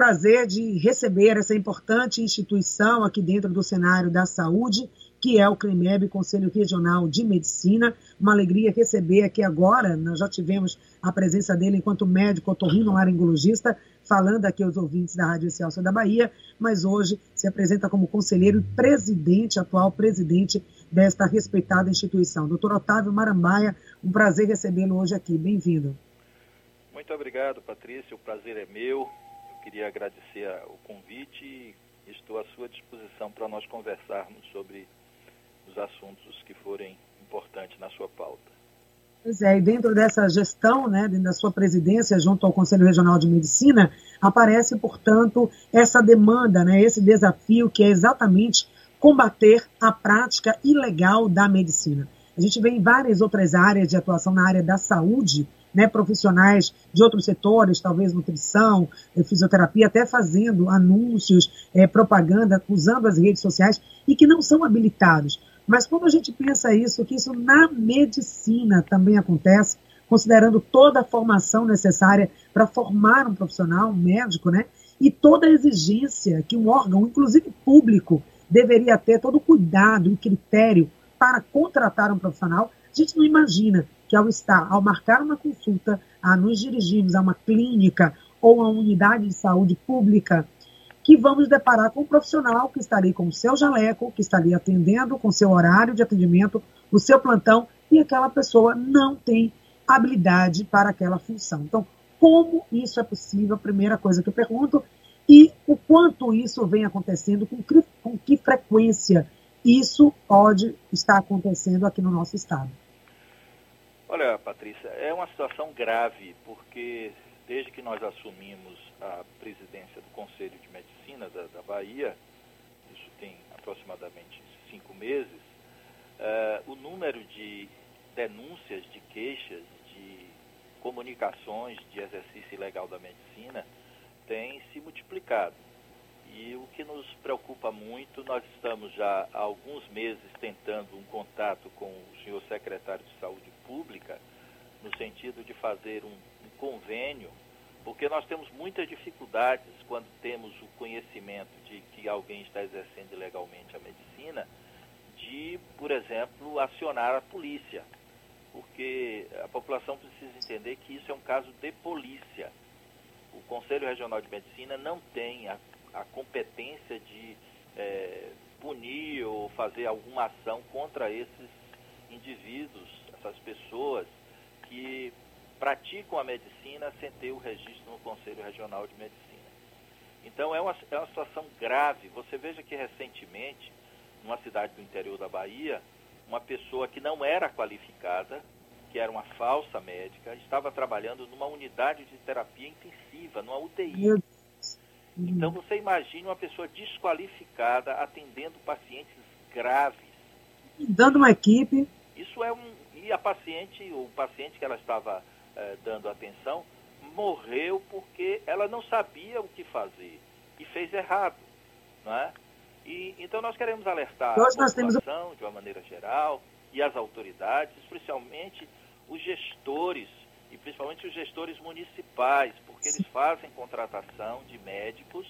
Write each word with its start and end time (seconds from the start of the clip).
prazer 0.00 0.46
de 0.46 0.78
receber 0.78 1.36
essa 1.36 1.54
importante 1.54 2.22
instituição 2.22 3.04
aqui 3.04 3.20
dentro 3.20 3.50
do 3.50 3.62
cenário 3.62 4.10
da 4.10 4.24
saúde, 4.24 4.88
que 5.20 5.38
é 5.38 5.46
o 5.46 5.54
CREMEB, 5.54 6.08
Conselho 6.08 6.50
Regional 6.50 7.06
de 7.06 7.22
Medicina. 7.22 7.94
Uma 8.18 8.32
alegria 8.32 8.72
receber 8.74 9.24
aqui 9.24 9.44
agora, 9.44 9.98
nós 9.98 10.18
já 10.18 10.26
tivemos 10.26 10.78
a 11.02 11.12
presença 11.12 11.54
dele 11.54 11.76
enquanto 11.76 12.06
médico 12.06 12.50
otorrino-laringologista, 12.50 13.76
falando 14.02 14.46
aqui 14.46 14.62
aos 14.62 14.78
ouvintes 14.78 15.16
da 15.16 15.26
Rádio 15.26 15.50
Celso 15.50 15.82
da 15.82 15.92
Bahia, 15.92 16.32
mas 16.58 16.82
hoje 16.82 17.20
se 17.34 17.46
apresenta 17.46 17.86
como 17.86 18.08
conselheiro 18.08 18.60
e 18.60 18.62
presidente, 18.74 19.60
atual 19.60 19.92
presidente 19.92 20.64
desta 20.90 21.26
respeitada 21.26 21.90
instituição. 21.90 22.48
Doutor 22.48 22.72
Otávio 22.72 23.12
Marambaia, 23.12 23.76
um 24.02 24.10
prazer 24.10 24.48
recebê-lo 24.48 24.96
hoje 24.96 25.14
aqui. 25.14 25.36
Bem-vindo. 25.36 25.94
Muito 26.90 27.12
obrigado, 27.12 27.60
Patrícia. 27.60 28.16
O 28.16 28.18
prazer 28.18 28.56
é 28.56 28.64
meu. 28.64 29.06
Queria 29.62 29.88
agradecer 29.88 30.48
o 30.66 30.76
convite 30.84 31.44
e 31.44 32.10
estou 32.10 32.38
à 32.38 32.44
sua 32.56 32.68
disposição 32.68 33.30
para 33.30 33.48
nós 33.48 33.64
conversarmos 33.66 34.44
sobre 34.52 34.86
os 35.68 35.76
assuntos 35.76 36.42
que 36.46 36.54
forem 36.54 36.96
importantes 37.22 37.78
na 37.78 37.88
sua 37.90 38.08
pauta. 38.08 38.50
Pois 39.22 39.42
é, 39.42 39.58
e 39.58 39.60
dentro 39.60 39.94
dessa 39.94 40.26
gestão, 40.28 40.88
né, 40.88 41.06
dentro 41.06 41.24
da 41.24 41.32
sua 41.32 41.52
presidência 41.52 42.18
junto 42.18 42.46
ao 42.46 42.52
Conselho 42.52 42.86
Regional 42.86 43.18
de 43.18 43.28
Medicina, 43.28 43.92
aparece, 44.20 44.78
portanto, 44.78 45.50
essa 45.70 46.02
demanda, 46.02 46.64
né, 46.64 46.80
esse 46.80 47.02
desafio 47.02 47.68
que 47.68 47.84
é 47.84 47.88
exatamente 47.88 48.66
combater 48.98 49.66
a 49.80 49.92
prática 49.92 50.58
ilegal 50.64 51.28
da 51.28 51.48
medicina. 51.48 52.08
A 52.36 52.40
gente 52.40 52.60
vê 52.60 52.70
em 52.70 52.82
várias 52.82 53.20
outras 53.20 53.54
áreas 53.54 53.88
de 53.88 53.96
atuação 53.96 54.32
na 54.32 54.48
área 54.48 54.62
da 54.62 54.78
saúde, 54.78 55.46
né, 55.74 55.86
profissionais 55.86 56.74
de 56.92 57.02
outros 57.02 57.24
setores, 57.24 57.80
talvez 57.80 58.12
nutrição, 58.12 58.88
eh, 59.16 59.22
fisioterapia, 59.22 59.86
até 59.86 60.04
fazendo 60.04 60.68
anúncios, 60.68 61.68
é, 61.74 61.86
propaganda, 61.86 62.62
usando 62.68 63.06
as 63.06 63.18
redes 63.18 63.40
sociais 63.40 63.80
e 64.06 64.16
que 64.16 64.26
não 64.26 64.42
são 64.42 64.64
habilitados. 64.64 65.40
Mas 65.66 65.86
quando 65.86 66.06
a 66.06 66.08
gente 66.08 66.32
pensa 66.32 66.74
isso, 66.74 67.04
que 67.04 67.14
isso 67.14 67.32
na 67.32 67.68
medicina 67.70 68.84
também 68.88 69.16
acontece, 69.16 69.76
considerando 70.08 70.60
toda 70.60 71.00
a 71.00 71.04
formação 71.04 71.64
necessária 71.64 72.28
para 72.52 72.66
formar 72.66 73.28
um 73.28 73.34
profissional, 73.34 73.90
um 73.90 73.96
médico, 73.96 74.50
né? 74.50 74.64
E 75.00 75.10
toda 75.10 75.46
a 75.46 75.50
exigência 75.50 76.42
que 76.42 76.56
um 76.56 76.68
órgão, 76.68 77.06
inclusive 77.06 77.52
público, 77.64 78.20
deveria 78.50 78.98
ter, 78.98 79.20
todo 79.20 79.36
o 79.36 79.40
cuidado 79.40 80.10
e 80.10 80.16
critério 80.16 80.90
para 81.16 81.40
contratar 81.40 82.12
um 82.12 82.18
profissional, 82.18 82.72
a 82.92 82.94
gente 82.94 83.16
não 83.16 83.24
imagina 83.24 83.86
que 84.10 84.16
ao 84.16 84.28
estar, 84.28 84.66
ao 84.68 84.82
marcar 84.82 85.22
uma 85.22 85.36
consulta, 85.36 86.00
a 86.20 86.36
nos 86.36 86.58
dirigirmos 86.58 87.14
a 87.14 87.20
uma 87.20 87.32
clínica 87.32 88.12
ou 88.42 88.60
a 88.60 88.68
uma 88.68 88.80
unidade 88.80 89.28
de 89.28 89.32
saúde 89.32 89.78
pública, 89.86 90.48
que 91.04 91.16
vamos 91.16 91.46
deparar 91.48 91.92
com 91.92 92.00
um 92.00 92.06
profissional 92.06 92.68
que 92.68 92.80
estaria 92.80 93.14
com 93.14 93.28
o 93.28 93.32
seu 93.32 93.56
jaleco, 93.56 94.10
que 94.10 94.20
estaria 94.20 94.56
atendendo 94.56 95.16
com 95.16 95.30
seu 95.30 95.52
horário 95.52 95.94
de 95.94 96.02
atendimento, 96.02 96.60
o 96.90 96.98
seu 96.98 97.20
plantão, 97.20 97.68
e 97.88 98.00
aquela 98.00 98.28
pessoa 98.28 98.74
não 98.74 99.14
tem 99.14 99.52
habilidade 99.86 100.64
para 100.64 100.90
aquela 100.90 101.20
função. 101.20 101.60
Então, 101.62 101.86
como 102.18 102.64
isso 102.72 102.98
é 102.98 103.04
possível? 103.04 103.56
Primeira 103.56 103.96
coisa 103.96 104.24
que 104.24 104.28
eu 104.28 104.32
pergunto. 104.32 104.82
E 105.28 105.52
o 105.68 105.76
quanto 105.76 106.34
isso 106.34 106.66
vem 106.66 106.84
acontecendo, 106.84 107.46
com 107.46 107.62
que, 107.62 107.84
com 108.02 108.18
que 108.18 108.36
frequência 108.36 109.24
isso 109.64 110.12
pode 110.26 110.74
estar 110.92 111.16
acontecendo 111.16 111.86
aqui 111.86 112.02
no 112.02 112.10
nosso 112.10 112.34
estado? 112.34 112.68
Olha, 114.12 114.36
Patrícia, 114.38 114.88
é 114.88 115.14
uma 115.14 115.28
situação 115.28 115.72
grave, 115.72 116.34
porque 116.44 117.12
desde 117.46 117.70
que 117.70 117.80
nós 117.80 118.02
assumimos 118.02 118.76
a 119.00 119.24
presidência 119.38 120.02
do 120.02 120.10
Conselho 120.10 120.58
de 120.58 120.68
Medicina 120.68 121.30
da, 121.30 121.42
da 121.42 121.62
Bahia, 121.62 122.16
isso 122.92 123.08
tem 123.20 123.36
aproximadamente 123.54 124.42
cinco 124.68 124.92
meses, 124.94 125.40
uh, 126.18 126.72
o 126.72 126.74
número 126.74 127.22
de 127.22 127.68
denúncias, 128.16 128.82
de 128.90 128.98
queixas, 129.12 129.62
de 129.94 130.26
comunicações 130.80 131.78
de 131.92 132.00
exercício 132.00 132.52
ilegal 132.52 132.88
da 132.88 132.98
medicina 132.98 133.64
tem 134.26 134.60
se 134.72 134.80
multiplicado. 134.80 135.54
E 136.34 136.54
o 136.56 136.66
que 136.74 136.84
nos 136.84 137.06
preocupa 137.22 137.70
muito, 137.70 138.24
nós 138.24 138.42
estamos 138.54 138.92
já 138.94 139.28
há 139.32 139.38
alguns 139.38 139.86
meses 139.88 140.22
tentando 140.40 140.96
um 140.96 141.02
contato 141.04 141.68
com 141.76 141.86
o 141.86 142.16
senhor 142.24 142.42
secretário 142.48 143.04
de 143.04 143.20
Saúde 143.20 143.50
Pública, 143.66 144.18
no 144.82 144.96
sentido 144.96 145.44
de 145.44 145.52
fazer 145.54 146.04
um, 146.04 146.08
um 146.08 146.50
convênio 146.58 147.30
porque 147.84 148.08
nós 148.08 148.24
temos 148.26 148.50
muitas 148.52 148.88
dificuldades 148.88 149.64
quando 149.88 150.06
temos 150.20 150.52
o 150.62 150.66
conhecimento 150.78 151.50
de 151.64 151.80
que 151.92 152.08
alguém 152.08 152.42
está 152.42 152.62
exercendo 152.62 153.12
ilegalmente 153.12 153.74
a 153.74 153.78
medicina, 153.78 154.46
de, 155.16 155.58
por 155.76 155.90
exemplo, 155.90 156.58
acionar 156.60 157.14
a 157.14 157.20
polícia, 157.20 157.82
porque 158.52 159.26
a 159.42 159.48
população 159.48 159.96
precisa 159.96 160.38
entender 160.38 160.76
que 160.76 160.94
isso 160.94 161.10
é 161.10 161.14
um 161.14 161.20
caso 161.20 161.50
de 161.60 161.72
polícia. 161.72 162.52
O 163.32 163.40
Conselho 163.42 163.86
Regional 163.86 164.20
de 164.20 164.28
Medicina 164.28 164.76
não 164.76 165.00
tem 165.14 165.48
a, 165.48 165.56
a 165.94 166.04
competência 166.04 166.98
de 167.00 167.36
é, 167.76 168.30
punir 168.60 169.24
ou 169.24 169.48
fazer 169.50 169.86
alguma 169.86 170.26
ação 170.26 170.62
contra 170.72 171.10
esses 171.10 171.48
indivíduos, 172.10 172.88
essas 173.14 173.36
pessoas 173.38 174.06
que 174.68 175.12
praticam 175.58 176.18
a 176.18 176.24
medicina 176.24 176.92
sem 177.00 177.10
ter 177.12 177.32
o 177.32 177.38
registro 177.38 177.90
no 177.90 177.98
Conselho 177.98 178.42
Regional 178.42 178.86
de 178.86 178.94
Medicina. 178.94 179.30
Então 180.24 180.54
é 180.54 180.60
uma, 180.60 180.76
é 180.90 180.98
uma 180.98 181.06
situação 181.06 181.44
grave. 181.58 182.08
Você 182.08 182.36
veja 182.36 182.62
que 182.62 182.74
recentemente, 182.74 183.72
numa 184.22 184.38
cidade 184.38 184.74
do 184.74 184.82
interior 184.82 185.18
da 185.18 185.28
Bahia, 185.28 185.82
uma 186.28 186.40
pessoa 186.40 186.88
que 186.88 187.00
não 187.00 187.24
era 187.24 187.48
qualificada, 187.48 188.42
que 188.90 188.98
era 188.98 189.10
uma 189.10 189.22
falsa 189.36 189.80
médica, 189.80 190.34
estava 190.34 190.70
trabalhando 190.70 191.26
numa 191.26 191.46
unidade 191.46 192.04
de 192.04 192.16
terapia 192.18 192.68
intensiva, 192.68 193.42
numa 193.42 193.58
UTI. 193.58 194.22
Então 195.28 195.50
você 195.50 195.76
imagine 195.76 196.24
uma 196.24 196.36
pessoa 196.36 196.68
desqualificada 196.68 197.92
atendendo 197.94 198.58
pacientes 198.64 199.14
graves. 199.52 200.00
Dando 200.78 201.16
uma 201.16 201.30
equipe. 201.30 201.88
Isso 202.16 202.42
é 202.42 202.52
um. 202.52 202.74
E 202.94 203.12
a 203.12 203.18
paciente, 203.18 203.82
o 203.92 204.08
paciente 204.14 204.58
que 204.58 204.64
ela 204.64 204.76
estava 204.76 205.22
eh, 205.56 205.76
dando 205.84 206.08
atenção, 206.08 206.64
morreu 207.14 207.82
porque 207.90 208.42
ela 208.46 208.68
não 208.68 208.82
sabia 208.82 209.40
o 209.40 209.48
que 209.48 209.64
fazer 209.64 210.20
e 210.58 210.64
fez 210.66 210.92
errado. 210.92 211.36
Não 212.04 212.14
é? 212.14 212.32
e, 212.90 213.14
então 213.18 213.40
nós 213.40 213.56
queremos 213.56 213.86
alertar 213.86 214.36
nós, 214.36 214.58
a 214.58 214.66
população 214.66 215.00
temos... 215.00 215.38
de 215.38 215.44
uma 215.44 215.50
maneira 215.50 215.82
geral 215.82 216.42
e 216.72 216.82
as 216.82 216.94
autoridades, 216.96 217.74
especialmente 217.84 218.68
os 219.08 219.20
gestores 219.22 220.08
e 220.50 220.58
principalmente 220.58 221.06
os 221.06 221.14
gestores 221.14 221.58
municipais, 221.60 222.52
porque 222.80 222.88
eles 222.88 223.06
fazem 223.12 223.50
contratação 223.50 224.40
de 224.48 224.58
médicos 224.64 225.26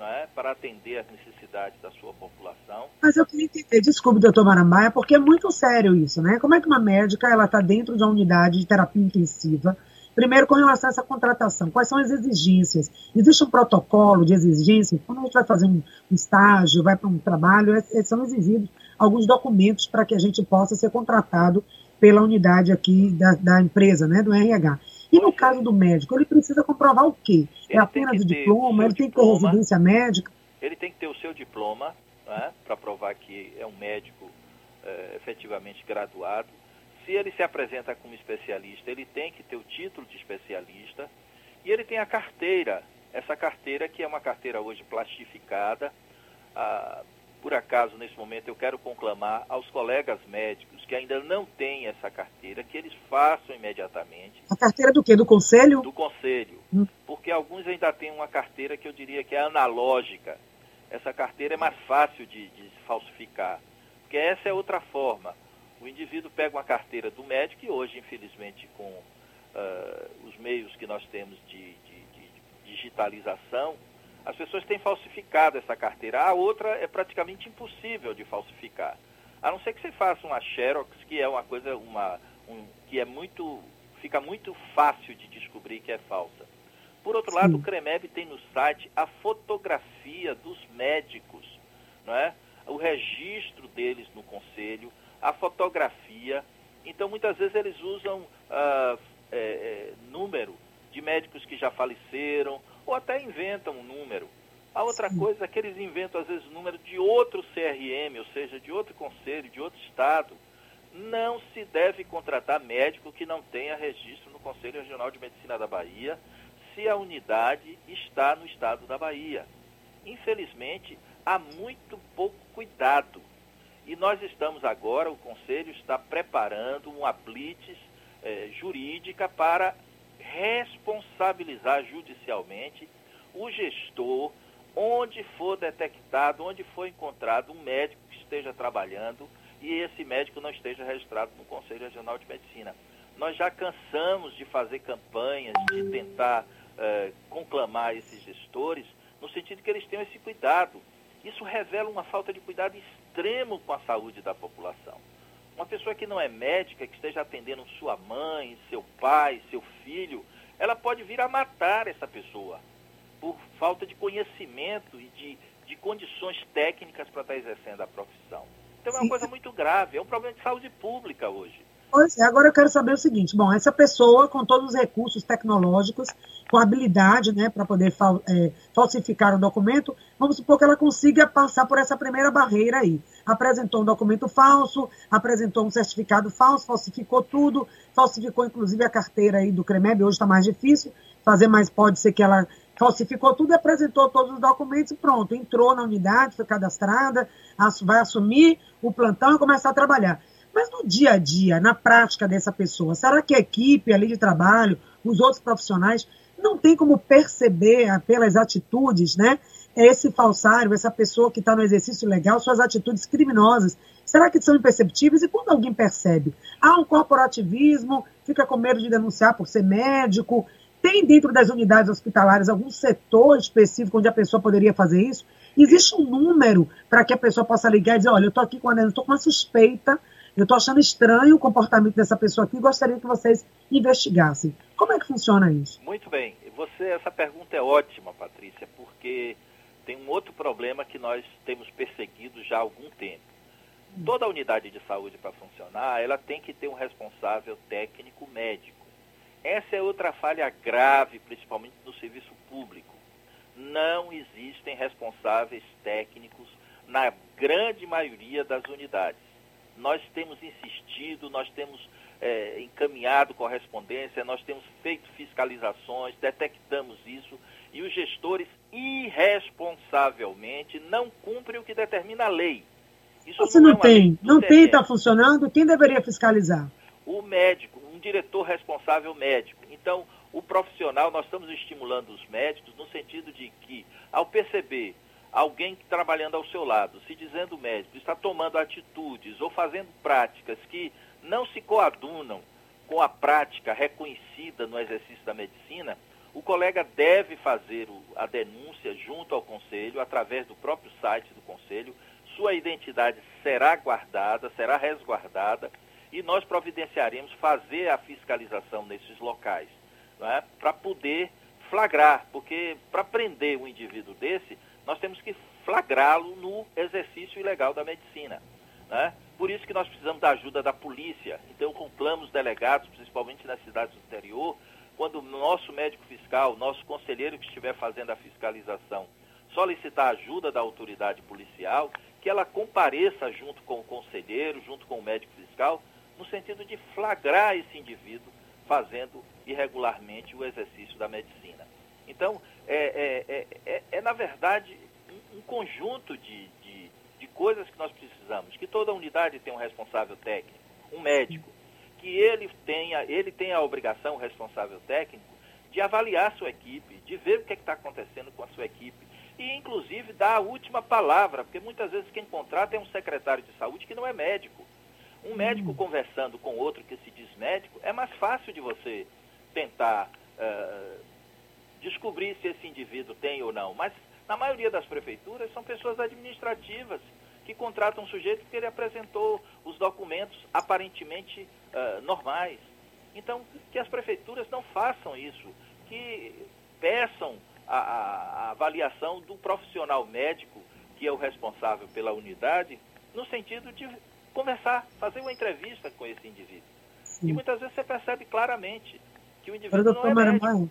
é, 0.00 0.26
para 0.34 0.52
atender 0.52 0.98
as 0.98 1.06
necessidades 1.10 1.80
da 1.82 1.90
sua 1.90 2.12
população. 2.14 2.86
Mas 3.02 3.16
eu 3.16 3.26
queria 3.26 3.44
entender, 3.44 3.80
desculpe, 3.82 4.18
doutor 4.18 4.44
Marambaia, 4.44 4.90
porque 4.90 5.14
é 5.14 5.18
muito 5.18 5.50
sério 5.50 5.94
isso, 5.94 6.22
né? 6.22 6.38
Como 6.40 6.54
é 6.54 6.60
que 6.60 6.66
uma 6.66 6.80
médica 6.80 7.28
ela 7.28 7.44
está 7.44 7.60
dentro 7.60 7.96
de 7.96 8.02
uma 8.02 8.10
unidade 8.10 8.58
de 8.58 8.66
terapia 8.66 9.02
intensiva? 9.02 9.76
Primeiro, 10.14 10.46
com 10.46 10.54
relação 10.54 10.88
a 10.88 10.90
essa 10.92 11.02
contratação, 11.02 11.70
quais 11.70 11.88
são 11.88 11.98
as 11.98 12.10
exigências? 12.10 12.90
Existe 13.14 13.44
um 13.44 13.50
protocolo 13.50 14.24
de 14.24 14.32
exigência? 14.32 14.98
Quando 15.06 15.18
a 15.18 15.22
gente 15.24 15.34
vai 15.34 15.44
fazer 15.44 15.66
um, 15.66 15.82
um 16.10 16.14
estágio, 16.14 16.82
vai 16.82 16.96
para 16.96 17.08
um 17.08 17.18
trabalho, 17.18 17.74
é, 17.76 17.84
é, 17.92 18.02
são 18.02 18.24
exigidos 18.24 18.70
alguns 18.98 19.26
documentos 19.26 19.86
para 19.86 20.06
que 20.06 20.14
a 20.14 20.18
gente 20.18 20.42
possa 20.42 20.74
ser 20.74 20.90
contratado 20.90 21.62
pela 22.00 22.22
unidade 22.22 22.72
aqui 22.72 23.10
da, 23.10 23.32
da 23.34 23.60
empresa, 23.60 24.06
né, 24.08 24.22
do 24.22 24.32
RH. 24.32 24.78
E 25.12 25.20
no 25.20 25.32
caso 25.32 25.62
do 25.62 25.72
médico, 25.72 26.14
ele 26.16 26.24
precisa 26.24 26.64
comprovar 26.64 27.06
o 27.06 27.12
quê? 27.12 27.46
É 27.68 27.72
ele 27.72 27.78
é 27.78 27.82
apenas 27.82 28.20
o 28.20 28.24
diploma? 28.24 28.84
Ele 28.84 28.94
tem 28.94 29.10
que 29.10 29.16
ter 29.16 29.24
residência 29.24 29.78
médica? 29.78 30.32
Ele 30.60 30.76
tem 30.76 30.90
que 30.90 30.98
ter 30.98 31.06
o 31.06 31.14
seu 31.16 31.32
diploma 31.32 31.94
né, 32.26 32.52
para 32.64 32.76
provar 32.76 33.14
que 33.14 33.52
é 33.58 33.66
um 33.66 33.76
médico 33.76 34.30
é, 34.84 35.16
efetivamente 35.16 35.84
graduado. 35.86 36.48
Se 37.04 37.12
ele 37.12 37.30
se 37.32 37.42
apresenta 37.42 37.94
como 37.94 38.14
especialista, 38.14 38.90
ele 38.90 39.04
tem 39.06 39.32
que 39.32 39.42
ter 39.42 39.56
o 39.56 39.62
título 39.62 40.06
de 40.06 40.16
especialista 40.16 41.08
e 41.64 41.70
ele 41.70 41.84
tem 41.84 41.98
a 41.98 42.06
carteira. 42.06 42.82
Essa 43.12 43.36
carteira 43.36 43.88
que 43.88 44.02
é 44.02 44.06
uma 44.06 44.20
carteira 44.20 44.60
hoje 44.60 44.82
plastificada, 44.84 45.92
ah, 46.54 47.02
por 47.42 47.54
acaso, 47.54 47.96
nesse 47.96 48.16
momento, 48.16 48.48
eu 48.48 48.56
quero 48.56 48.78
conclamar 48.78 49.44
aos 49.48 49.68
colegas 49.70 50.18
médicos 50.26 50.84
que 50.84 50.94
ainda 50.94 51.20
não 51.20 51.44
têm 51.44 51.86
essa 51.86 52.10
carteira, 52.10 52.62
que 52.64 52.76
eles 52.76 52.92
façam 53.08 53.54
imediatamente. 53.54 54.42
A 54.50 54.56
carteira 54.56 54.92
do 54.92 55.02
quê? 55.02 55.14
Do 55.14 55.26
conselho? 55.26 55.80
Do 55.80 55.92
conselho. 55.92 56.58
Hum. 56.72 56.86
Porque 57.06 57.30
alguns 57.30 57.66
ainda 57.66 57.92
têm 57.92 58.10
uma 58.10 58.28
carteira 58.28 58.76
que 58.76 58.88
eu 58.88 58.92
diria 58.92 59.22
que 59.22 59.34
é 59.34 59.40
analógica. 59.40 60.38
Essa 60.90 61.12
carteira 61.12 61.54
é 61.54 61.56
mais 61.56 61.76
fácil 61.86 62.26
de, 62.26 62.48
de 62.48 62.70
falsificar. 62.86 63.60
Porque 64.02 64.16
essa 64.16 64.48
é 64.48 64.52
outra 64.52 64.80
forma. 64.80 65.34
O 65.80 65.86
indivíduo 65.86 66.30
pega 66.30 66.56
uma 66.56 66.64
carteira 66.64 67.10
do 67.10 67.22
médico 67.24 67.64
e 67.64 67.70
hoje, 67.70 67.98
infelizmente, 67.98 68.68
com 68.76 68.84
uh, 68.84 70.28
os 70.28 70.36
meios 70.38 70.74
que 70.76 70.86
nós 70.86 71.04
temos 71.12 71.36
de, 71.48 71.72
de, 71.72 72.00
de 72.14 72.30
digitalização, 72.64 73.76
As 74.26 74.34
pessoas 74.34 74.64
têm 74.64 74.78
falsificado 74.78 75.56
essa 75.56 75.76
carteira. 75.76 76.20
A 76.20 76.34
outra 76.34 76.70
é 76.70 76.86
praticamente 76.86 77.48
impossível 77.48 78.12
de 78.12 78.24
falsificar. 78.24 78.98
A 79.40 79.52
não 79.52 79.60
ser 79.60 79.72
que 79.72 79.80
você 79.80 79.92
faça 79.92 80.26
uma 80.26 80.40
Xerox, 80.40 80.90
que 81.08 81.20
é 81.20 81.28
uma 81.28 81.44
coisa, 81.44 81.76
uma, 81.76 82.20
um, 82.48 82.66
que 82.88 82.98
é 82.98 83.04
muito, 83.04 83.62
fica 84.02 84.20
muito 84.20 84.52
fácil 84.74 85.14
de 85.14 85.28
descobrir 85.28 85.78
que 85.78 85.92
é 85.92 85.98
falsa. 85.98 86.44
Por 87.04 87.14
outro 87.14 87.30
Sim. 87.30 87.38
lado, 87.38 87.56
o 87.56 87.62
CREMEB 87.62 88.08
tem 88.08 88.26
no 88.26 88.38
site 88.52 88.90
a 88.96 89.06
fotografia 89.06 90.34
dos 90.34 90.58
médicos, 90.74 91.46
não 92.04 92.14
é? 92.14 92.34
o 92.66 92.76
registro 92.76 93.68
deles 93.68 94.08
no 94.14 94.22
conselho, 94.24 94.92
a 95.22 95.32
fotografia. 95.32 96.44
Então, 96.84 97.08
muitas 97.08 97.36
vezes 97.36 97.54
eles 97.54 97.80
usam 97.80 98.26
ah, 98.50 98.98
é, 99.30 99.36
é, 99.36 99.92
número 100.10 100.54
de 100.92 101.00
médicos 101.00 101.44
que 101.44 101.56
já 101.56 101.70
faleceram, 101.70 102.60
ou 102.86 102.94
até 102.94 103.20
inventam 103.20 103.74
um 103.74 103.82
número. 103.82 104.28
A 104.74 104.82
outra 104.82 105.08
Sim. 105.08 105.18
coisa 105.18 105.44
é 105.44 105.48
que 105.48 105.58
eles 105.58 105.76
inventam, 105.76 106.20
às 106.20 106.26
vezes, 106.26 106.46
o 106.46 106.50
número 106.50 106.78
de 106.78 106.98
outro 106.98 107.42
CRM, 107.54 108.18
ou 108.18 108.26
seja, 108.26 108.60
de 108.60 108.70
outro 108.70 108.94
conselho, 108.94 109.50
de 109.50 109.60
outro 109.60 109.80
estado. 109.80 110.36
Não 110.92 111.40
se 111.52 111.64
deve 111.64 112.04
contratar 112.04 112.60
médico 112.60 113.12
que 113.12 113.26
não 113.26 113.42
tenha 113.42 113.76
registro 113.76 114.30
no 114.30 114.38
Conselho 114.38 114.80
Regional 114.80 115.10
de 115.10 115.18
Medicina 115.18 115.58
da 115.58 115.66
Bahia, 115.66 116.18
se 116.74 116.88
a 116.88 116.96
unidade 116.96 117.78
está 117.88 118.36
no 118.36 118.46
estado 118.46 118.86
da 118.86 118.96
Bahia. 118.96 119.46
Infelizmente, 120.04 120.98
há 121.24 121.38
muito 121.38 121.98
pouco 122.14 122.36
cuidado. 122.54 123.20
E 123.86 123.96
nós 123.96 124.22
estamos 124.22 124.64
agora, 124.64 125.10
o 125.10 125.16
Conselho 125.16 125.70
está 125.72 125.98
preparando 125.98 126.90
uma 126.90 127.12
blitz 127.12 127.76
eh, 128.22 128.50
jurídica 128.58 129.28
para 129.28 129.74
responsabilizar 130.36 131.82
judicialmente 131.84 132.86
o 133.32 133.50
gestor 133.50 134.30
onde 134.74 135.24
for 135.38 135.56
detectado, 135.56 136.44
onde 136.44 136.62
for 136.62 136.86
encontrado 136.86 137.52
um 137.52 137.62
médico 137.62 138.02
que 138.10 138.18
esteja 138.18 138.52
trabalhando 138.52 139.26
e 139.62 139.72
esse 139.72 140.04
médico 140.04 140.38
não 140.38 140.50
esteja 140.50 140.84
registrado 140.84 141.32
no 141.38 141.44
Conselho 141.46 141.84
Regional 141.84 142.18
de 142.18 142.26
Medicina. 142.26 142.76
Nós 143.16 143.34
já 143.34 143.50
cansamos 143.50 144.36
de 144.36 144.44
fazer 144.44 144.80
campanhas, 144.80 145.54
de 145.72 145.90
tentar 145.90 146.44
eh, 146.76 147.12
conclamar 147.30 147.96
esses 147.96 148.22
gestores, 148.22 148.84
no 149.22 149.30
sentido 149.30 149.62
que 149.62 149.70
eles 149.70 149.86
tenham 149.86 150.02
esse 150.02 150.18
cuidado. 150.18 150.82
Isso 151.24 151.42
revela 151.42 151.88
uma 151.88 152.04
falta 152.04 152.30
de 152.30 152.40
cuidado 152.40 152.76
extremo 152.76 153.58
com 153.60 153.72
a 153.72 153.80
saúde 153.80 154.20
da 154.20 154.34
população. 154.34 155.00
Uma 155.56 155.64
pessoa 155.66 155.94
que 155.94 156.06
não 156.06 156.20
é 156.20 156.28
médica, 156.28 156.86
que 156.86 156.94
esteja 156.94 157.22
atendendo 157.22 157.66
sua 157.78 157.96
mãe, 157.96 158.58
seu 158.68 158.84
pai, 159.00 159.40
seu 159.50 159.62
filho, 159.82 160.24
ela 160.58 160.76
pode 160.76 161.02
vir 161.02 161.20
a 161.20 161.28
matar 161.28 161.88
essa 161.88 162.06
pessoa 162.06 162.60
por 163.20 163.36
falta 163.58 163.86
de 163.86 163.94
conhecimento 163.94 165.00
e 165.00 165.08
de, 165.16 165.38
de 165.66 165.76
condições 165.76 166.36
técnicas 166.52 167.08
para 167.08 167.22
estar 167.22 167.36
exercendo 167.36 167.80
a 167.80 167.86
profissão. 167.86 168.46
Então 168.82 168.94
é 168.94 169.00
uma 169.00 169.08
coisa 169.08 169.26
muito 169.26 169.50
grave, 169.50 169.96
é 169.96 170.00
um 170.00 170.06
problema 170.06 170.36
de 170.36 170.42
saúde 170.42 170.68
pública 170.68 171.28
hoje. 171.28 171.65
Pois 171.90 172.18
é, 172.18 172.24
agora 172.24 172.48
eu 172.48 172.52
quero 172.52 172.68
saber 172.68 172.92
o 172.92 172.96
seguinte: 172.96 173.36
bom, 173.36 173.52
essa 173.52 173.72
pessoa, 173.72 174.28
com 174.28 174.44
todos 174.44 174.70
os 174.70 174.74
recursos 174.74 175.22
tecnológicos, 175.22 176.08
com 176.50 176.58
habilidade 176.58 177.32
né, 177.32 177.48
para 177.48 177.64
poder 177.64 177.90
fal, 177.90 178.22
é, 178.28 178.52
falsificar 178.74 179.34
o 179.34 179.38
documento, 179.38 179.96
vamos 180.18 180.36
supor 180.36 180.58
que 180.58 180.64
ela 180.64 180.76
consiga 180.76 181.26
passar 181.26 181.66
por 181.66 181.78
essa 181.78 181.96
primeira 181.96 182.30
barreira 182.30 182.78
aí. 182.78 183.00
Apresentou 183.24 183.82
um 183.82 183.84
documento 183.84 184.28
falso, 184.28 184.88
apresentou 185.10 185.66
um 185.66 185.70
certificado 185.70 186.30
falso, 186.30 186.66
falsificou 186.66 187.22
tudo, 187.22 187.66
falsificou 187.94 188.44
inclusive 188.44 188.84
a 188.84 188.90
carteira 188.90 189.38
aí 189.38 189.50
do 189.50 189.64
CREMEB, 189.64 190.04
hoje 190.04 190.14
está 190.14 190.26
mais 190.26 190.44
difícil 190.44 190.92
fazer, 191.24 191.48
mas 191.48 191.68
pode 191.68 191.98
ser 191.98 192.12
que 192.12 192.22
ela 192.22 192.46
falsificou 192.78 193.34
tudo, 193.34 193.52
apresentou 193.52 194.08
todos 194.08 194.34
os 194.34 194.38
documentos 194.38 194.92
e 194.92 194.94
pronto, 194.94 195.34
entrou 195.34 195.74
na 195.74 195.82
unidade, 195.82 196.36
foi 196.36 196.44
cadastrada, 196.44 197.28
vai 197.82 198.00
assumir 198.00 198.58
o 198.82 198.92
plantão 198.92 199.34
e 199.34 199.38
começar 199.38 199.70
a 199.70 199.74
trabalhar. 199.74 200.20
Mas 200.56 200.70
no 200.70 200.88
dia 200.88 201.12
a 201.12 201.18
dia, 201.18 201.60
na 201.60 201.74
prática 201.74 202.26
dessa 202.26 202.50
pessoa, 202.50 202.94
será 202.94 203.20
que 203.20 203.34
a 203.34 203.38
equipe 203.38 203.92
ali 203.92 204.06
de 204.06 204.16
trabalho, 204.16 204.78
os 205.04 205.20
outros 205.20 205.38
profissionais, 205.38 206.08
não 206.38 206.56
tem 206.56 206.74
como 206.74 206.96
perceber 206.96 207.90
ah, 207.90 208.00
pelas 208.00 208.36
atitudes, 208.36 209.18
né? 209.18 209.38
Esse 209.76 210.10
falsário, 210.10 210.72
essa 210.72 210.90
pessoa 210.90 211.30
que 211.30 211.40
está 211.40 211.54
no 211.54 211.60
exercício 211.60 212.08
legal, 212.08 212.40
suas 212.40 212.58
atitudes 212.58 213.04
criminosas, 213.04 213.76
será 214.02 214.30
que 214.30 214.40
são 214.40 214.56
imperceptíveis? 214.56 215.22
E 215.22 215.28
quando 215.28 215.50
alguém 215.50 215.74
percebe? 215.74 216.32
Há 216.58 216.80
um 216.80 216.86
corporativismo, 216.86 218.06
fica 218.24 218.46
com 218.46 218.56
medo 218.56 218.80
de 218.80 218.88
denunciar 218.88 219.36
por 219.36 219.46
ser 219.46 219.62
médico. 219.62 220.46
Tem 220.80 221.04
dentro 221.04 221.34
das 221.34 221.50
unidades 221.50 221.90
hospitalares 221.90 222.48
algum 222.48 222.70
setor 222.70 223.36
específico 223.36 223.98
onde 223.98 224.08
a 224.08 224.12
pessoa 224.12 224.40
poderia 224.40 224.72
fazer 224.72 225.02
isso? 225.02 225.26
Existe 225.54 225.94
um 225.94 226.04
número 226.04 226.66
para 226.88 227.04
que 227.04 227.12
a 227.12 227.18
pessoa 227.18 227.44
possa 227.44 227.68
ligar 227.68 227.96
e 227.96 227.98
dizer, 227.98 228.08
olha, 228.08 228.24
eu 228.24 228.30
estou 228.30 228.42
aqui 228.42 228.58
com 228.58 228.70
a 228.70 228.86
estou 228.86 229.04
com 229.04 229.12
uma 229.12 229.18
suspeita 229.18 230.00
eu 230.36 230.42
estou 230.42 230.56
achando 230.56 230.78
estranho 230.78 231.34
o 231.34 231.38
comportamento 231.38 231.94
dessa 231.94 232.14
pessoa 232.14 232.46
aqui 232.46 232.58
e 232.58 232.60
gostaria 232.60 233.00
que 233.00 233.06
vocês 233.06 233.46
investigassem. 233.72 234.54
Como 234.76 234.92
é 234.92 234.98
que 234.98 235.06
funciona 235.06 235.50
isso? 235.50 235.82
Muito 235.82 236.10
bem. 236.10 236.36
Você, 236.54 236.84
essa 236.84 237.10
pergunta 237.10 237.56
é 237.56 237.62
ótima, 237.62 238.12
Patrícia, 238.12 238.68
porque 238.76 239.34
tem 239.86 239.96
um 239.96 240.10
outro 240.10 240.34
problema 240.34 240.84
que 240.84 240.98
nós 240.98 241.24
temos 241.46 241.70
perseguido 241.70 242.44
já 242.44 242.56
há 242.58 242.60
algum 242.60 242.90
tempo. 242.90 243.22
Toda 244.04 244.28
unidade 244.28 244.70
de 244.70 244.78
saúde 244.86 245.16
para 245.16 245.32
funcionar, 245.32 246.02
ela 246.02 246.18
tem 246.18 246.42
que 246.42 246.52
ter 246.52 246.68
um 246.68 246.74
responsável 246.74 247.56
técnico 247.70 248.28
médico. 248.28 248.84
Essa 249.42 249.76
é 249.76 249.80
outra 249.80 250.12
falha 250.12 250.50
grave, 250.50 251.18
principalmente 251.18 251.74
no 251.82 251.94
serviço 251.94 252.32
público. 252.50 252.94
Não 253.56 254.12
existem 254.12 254.76
responsáveis 254.76 255.64
técnicos 255.82 256.48
na 256.86 257.10
grande 257.38 257.86
maioria 257.86 258.44
das 258.44 258.62
unidades 258.64 259.25
nós 259.76 260.02
temos 260.14 260.38
insistido, 260.42 261.30
nós 261.30 261.48
temos 261.50 261.80
é, 262.20 262.60
encaminhado 262.60 263.32
correspondência, 263.34 264.24
nós 264.24 264.42
temos 264.42 264.64
feito 264.82 265.08
fiscalizações, 265.16 266.16
detectamos 266.20 266.98
isso 267.06 267.38
e 267.72 267.82
os 267.82 267.94
gestores 267.94 268.48
irresponsavelmente 268.72 270.80
não 270.90 271.08
cumprem 271.22 271.60
o 271.60 271.64
que 271.64 271.74
determina 271.74 272.24
a 272.24 272.28
lei. 272.28 272.64
Isso 273.26 273.38
Você 273.38 273.60
não, 273.60 273.70
não 273.70 273.78
é 273.78 273.80
tem, 273.80 274.18
não 274.22 274.40
tem, 274.40 274.64
está 274.64 274.84
funcionando, 274.84 275.50
quem 275.50 275.66
deveria 275.66 276.00
fiscalizar? 276.00 276.70
O 277.04 277.20
médico, 277.22 277.80
um 277.92 277.98
diretor 277.98 278.44
responsável 278.44 279.12
médico. 279.14 279.60
Então, 279.70 280.06
o 280.32 280.40
profissional, 280.40 281.10
nós 281.10 281.24
estamos 281.24 281.50
estimulando 281.50 282.10
os 282.10 282.24
médicos 282.28 282.72
no 282.76 282.86
sentido 282.88 283.32
de 283.32 283.52
que, 283.62 283.84
ao 284.12 284.26
perceber 284.26 284.94
alguém 285.36 285.76
trabalhando 285.90 286.34
ao 286.34 286.46
seu 286.46 286.64
lado, 286.64 286.98
se 287.06 287.14
dizendo 287.14 287.58
médico, 287.58 287.98
está 287.98 288.16
tomando 288.16 288.56
atitudes 288.56 289.38
ou 289.38 289.50
fazendo 289.50 289.88
práticas 290.02 290.58
que 290.70 290.90
não 291.22 291.44
se 291.48 291.60
coadunam 291.60 292.40
com 292.86 293.02
a 293.02 293.08
prática 293.08 293.74
reconhecida 293.74 294.66
no 294.66 294.78
exercício 294.80 295.22
da 295.26 295.34
medicina, 295.34 295.98
o 296.32 296.40
colega 296.40 296.82
deve 296.96 297.36
fazer 297.36 297.86
a 298.16 298.24
denúncia 298.24 298.94
junto 298.94 299.34
ao 299.34 299.42
conselho, 299.42 300.00
através 300.00 300.46
do 300.46 300.54
próprio 300.54 300.90
site 301.02 301.28
do 301.34 301.42
conselho. 301.42 301.94
Sua 302.34 302.54
identidade 302.54 303.18
será 303.42 303.76
guardada, 303.76 304.50
será 304.56 304.78
resguardada 304.78 305.70
e 306.10 306.22
nós 306.22 306.44
providenciaremos 306.44 307.30
fazer 307.34 307.90
a 307.90 307.98
fiscalização 307.98 308.86
nesses 308.86 309.18
locais, 309.18 309.68
é? 310.18 310.42
para 310.58 310.72
poder 310.72 311.30
flagrar, 311.68 312.26
porque 312.32 312.78
para 312.90 313.04
prender 313.04 313.58
um 313.58 313.68
indivíduo 313.68 314.14
desse, 314.14 314.56
nós 314.86 314.98
temos 314.98 315.20
que 315.20 315.34
flagrá-lo 315.64 316.36
no 316.36 316.66
exercício 316.76 317.40
ilegal 317.40 317.74
da 317.74 317.84
medicina. 317.84 318.40
Né? 318.88 319.12
Por 319.36 319.50
isso 319.50 319.66
que 319.66 319.74
nós 319.74 319.88
precisamos 319.88 320.20
da 320.20 320.30
ajuda 320.30 320.62
da 320.62 320.72
polícia. 320.72 321.40
Então, 321.50 321.72
compramos 321.72 322.30
delegados, 322.30 322.88
principalmente 322.90 323.46
nas 323.46 323.62
cidades 323.64 323.94
do 323.94 324.00
interior, 324.00 324.56
quando 324.96 325.18
o 325.18 325.22
nosso 325.22 325.72
médico 325.72 326.04
fiscal, 326.04 326.56
nosso 326.56 326.84
conselheiro 326.86 327.38
que 327.38 327.46
estiver 327.46 327.74
fazendo 327.74 328.10
a 328.10 328.16
fiscalização, 328.16 329.06
solicitar 329.52 330.14
ajuda 330.14 330.50
da 330.50 330.60
autoridade 330.60 331.20
policial, 331.22 331.90
que 332.22 332.30
ela 332.30 332.44
compareça 332.44 333.30
junto 333.32 333.62
com 333.62 333.80
o 333.80 333.84
conselheiro, 333.84 334.62
junto 334.62 334.86
com 334.86 334.98
o 334.98 335.02
médico 335.02 335.32
fiscal, 335.34 335.82
no 336.18 336.24
sentido 336.26 336.64
de 336.64 336.76
flagrar 336.94 337.56
esse 337.56 337.76
indivíduo 337.76 338.32
fazendo 338.66 339.22
irregularmente 339.46 340.34
o 340.34 340.44
exercício 340.44 340.98
da 340.98 341.08
medicina. 341.08 341.66
Então, 342.08 342.40
é, 342.66 343.24
é, 343.28 343.46
é, 343.66 343.82
é 343.92 344.00
na 344.00 344.12
verdade, 344.12 344.76
um, 345.34 345.40
conjunto 345.42 346.16
de, 346.16 346.48
de, 346.62 346.90
de, 347.18 347.26
coisas 347.28 347.68
que 347.68 347.78
nós 347.78 347.92
precisamos. 347.92 348.56
Que 348.56 348.66
toda 348.66 348.92
unidade 348.92 349.38
tem 349.38 349.52
um 349.52 349.58
responsável 349.58 350.16
técnico, 350.16 350.58
um 350.92 351.00
médico, 351.00 351.48
que 351.98 352.08
ele 352.08 352.50
tenha, 352.64 353.04
ele 353.04 353.30
tenha 353.30 353.56
a 353.56 353.62
obrigação, 353.62 354.14
o 354.14 354.18
responsável 354.18 354.80
técnico, 354.86 355.24
de 355.70 355.80
avaliar 355.80 356.32
a 356.32 356.36
sua 356.36 356.50
equipe, 356.50 356.96
de 357.04 357.16
ver 357.16 357.40
o 357.40 357.44
que 357.44 357.52
é 357.52 357.56
está 357.56 357.74
acontecendo 357.74 358.32
com 358.32 358.42
a 358.42 358.48
sua 358.48 358.64
equipe 358.64 359.06
e, 359.38 359.56
inclusive, 359.56 360.12
dar 360.12 360.36
a 360.36 360.40
última 360.40 360.82
palavra, 360.82 361.44
porque 361.44 361.60
muitas 361.60 361.90
vezes 361.90 362.10
quem 362.10 362.24
contrata 362.24 362.76
é 362.76 362.80
um 362.80 362.86
secretário 362.86 363.44
de 363.44 363.52
saúde 363.58 363.86
que 363.86 363.94
não 363.94 364.06
é 364.06 364.12
médico. 364.12 364.64
Um 365.24 365.34
médico 365.34 365.74
conversando 365.74 366.38
com 366.38 366.56
outro 366.56 366.82
que 366.84 366.96
se 366.98 367.10
diz 367.10 367.28
médico, 367.36 367.80
é 367.82 367.92
mais 367.92 368.10
fácil 368.14 368.52
de 368.52 368.60
você 368.60 369.06
tentar 369.52 370.08
uh, 370.38 371.00
descobrir 371.88 372.36
se 372.40 372.48
esse 372.48 372.66
indivíduo 372.66 373.14
tem 373.14 373.42
ou 373.42 373.52
não. 373.52 373.74
Mas 373.74 373.92
Na 374.28 374.36
maioria 374.36 374.70
das 374.70 374.84
prefeituras 374.86 375.52
são 375.52 375.62
pessoas 375.62 376.00
administrativas 376.00 377.00
que 377.44 377.54
contratam 377.54 378.02
um 378.02 378.08
sujeito 378.08 378.40
porque 378.40 378.56
ele 378.56 378.66
apresentou 378.66 379.40
os 379.64 379.78
documentos 379.78 380.36
aparentemente 380.52 381.48
uh, 381.72 382.00
normais. 382.02 382.58
Então, 383.14 383.42
que 383.70 383.78
as 383.78 383.86
prefeituras 383.86 384.50
não 384.50 384.62
façam 384.74 385.16
isso, 385.16 385.48
que 385.88 386.34
peçam 386.80 387.36
a, 387.68 387.78
a, 387.78 388.50
avaliação 388.50 389.20
do 389.20 389.36
profissional 389.36 390.04
médico, 390.04 390.60
que 390.96 391.06
é 391.06 391.12
o 391.12 391.16
responsável 391.16 391.86
pela 391.94 392.12
unidade, 392.12 392.80
no 393.14 393.24
sentido 393.26 393.72
de 393.72 393.88
conversar, 394.34 394.84
fazer 394.98 395.20
uma 395.20 395.32
entrevista 395.32 395.88
com 395.92 396.04
esse 396.04 396.26
indivíduo. 396.26 396.68
Sim. 397.04 397.28
E 397.28 397.32
muitas 397.32 397.60
vezes 397.60 397.74
você 397.76 397.84
percebe 397.84 398.24
claramente 398.24 399.00
que 399.44 399.52
o 399.52 399.54
indivíduo 399.54 399.94
não 399.94 400.06
é 400.06 400.14
médico. 400.14 400.68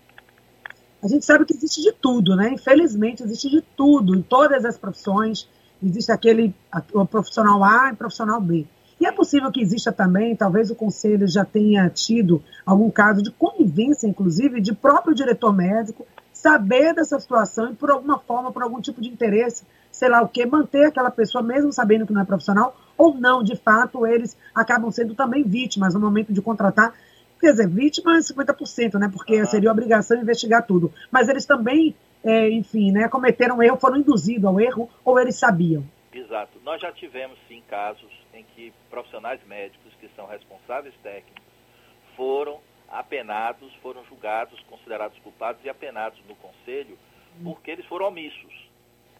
A 1.03 1.07
gente 1.07 1.25
sabe 1.25 1.45
que 1.45 1.53
existe 1.53 1.81
de 1.81 1.91
tudo, 1.91 2.35
né? 2.35 2.49
Infelizmente, 2.53 3.23
existe 3.23 3.49
de 3.49 3.61
tudo, 3.61 4.15
em 4.15 4.21
todas 4.21 4.65
as 4.65 4.77
profissões. 4.77 5.47
Existe 5.83 6.11
aquele 6.11 6.53
o 6.93 7.05
profissional 7.05 7.63
A 7.63 7.91
e 7.91 7.95
profissional 7.95 8.41
B. 8.41 8.65
E 8.99 9.05
é 9.05 9.11
possível 9.11 9.51
que 9.51 9.61
exista 9.61 9.91
também, 9.91 10.35
talvez 10.35 10.71
o 10.71 10.75
conselho 10.75 11.27
já 11.27 11.43
tenha 11.43 11.89
tido 11.89 12.41
algum 12.65 12.89
caso 12.89 13.21
de 13.21 13.29
conivência, 13.29 14.07
inclusive, 14.07 14.61
de 14.61 14.73
próprio 14.73 15.13
diretor 15.13 15.53
médico 15.53 16.07
saber 16.31 16.93
dessa 16.93 17.19
situação 17.19 17.71
e, 17.71 17.75
por 17.75 17.89
alguma 17.91 18.19
forma, 18.19 18.51
por 18.51 18.63
algum 18.63 18.79
tipo 18.79 19.01
de 19.01 19.09
interesse, 19.09 19.63
sei 19.91 20.09
lá 20.09 20.21
o 20.21 20.27
que, 20.27 20.45
manter 20.45 20.85
aquela 20.85 21.09
pessoa, 21.09 21.43
mesmo 21.43 21.73
sabendo 21.73 22.05
que 22.05 22.13
não 22.13 22.21
é 22.21 22.25
profissional, 22.25 22.75
ou 22.97 23.15
não, 23.15 23.43
de 23.43 23.55
fato, 23.55 24.05
eles 24.05 24.37
acabam 24.53 24.91
sendo 24.91 25.15
também 25.15 25.43
vítimas 25.43 25.93
no 25.93 25.99
momento 25.99 26.31
de 26.31 26.41
contratar. 26.41 26.93
Quer 27.39 27.51
dizer, 27.51 27.67
vítima 27.67 28.17
é 28.17 28.19
50%, 28.19 28.99
né? 28.99 29.09
Porque 29.11 29.45
seria 29.45 29.71
obrigação 29.71 30.21
investigar 30.21 30.65
tudo. 30.65 30.91
Mas 31.11 31.27
eles 31.29 31.45
também, 31.45 31.95
é, 32.23 32.49
enfim, 32.49 32.91
né, 32.91 33.07
cometeram 33.07 33.61
erro, 33.61 33.77
foram 33.77 33.97
induzidos 33.97 34.45
ao 34.45 34.59
erro, 34.59 34.89
ou 35.03 35.19
eles 35.19 35.35
sabiam. 35.37 35.83
Exato. 36.13 36.59
Nós 36.63 36.81
já 36.81 36.91
tivemos, 36.91 37.37
sim, 37.47 37.61
casos 37.69 38.11
em 38.33 38.43
que 38.55 38.73
profissionais 38.89 39.39
médicos 39.47 39.93
que 39.99 40.09
são 40.15 40.25
responsáveis 40.25 40.93
técnicos 41.03 41.43
foram 42.15 42.59
apenados, 42.87 43.73
foram 43.81 44.03
julgados, 44.05 44.59
considerados 44.69 45.17
culpados 45.19 45.63
e 45.65 45.69
apenados 45.69 46.19
no 46.27 46.35
conselho 46.35 46.97
porque 47.43 47.71
eles 47.71 47.85
foram 47.85 48.07
omissos. 48.07 48.53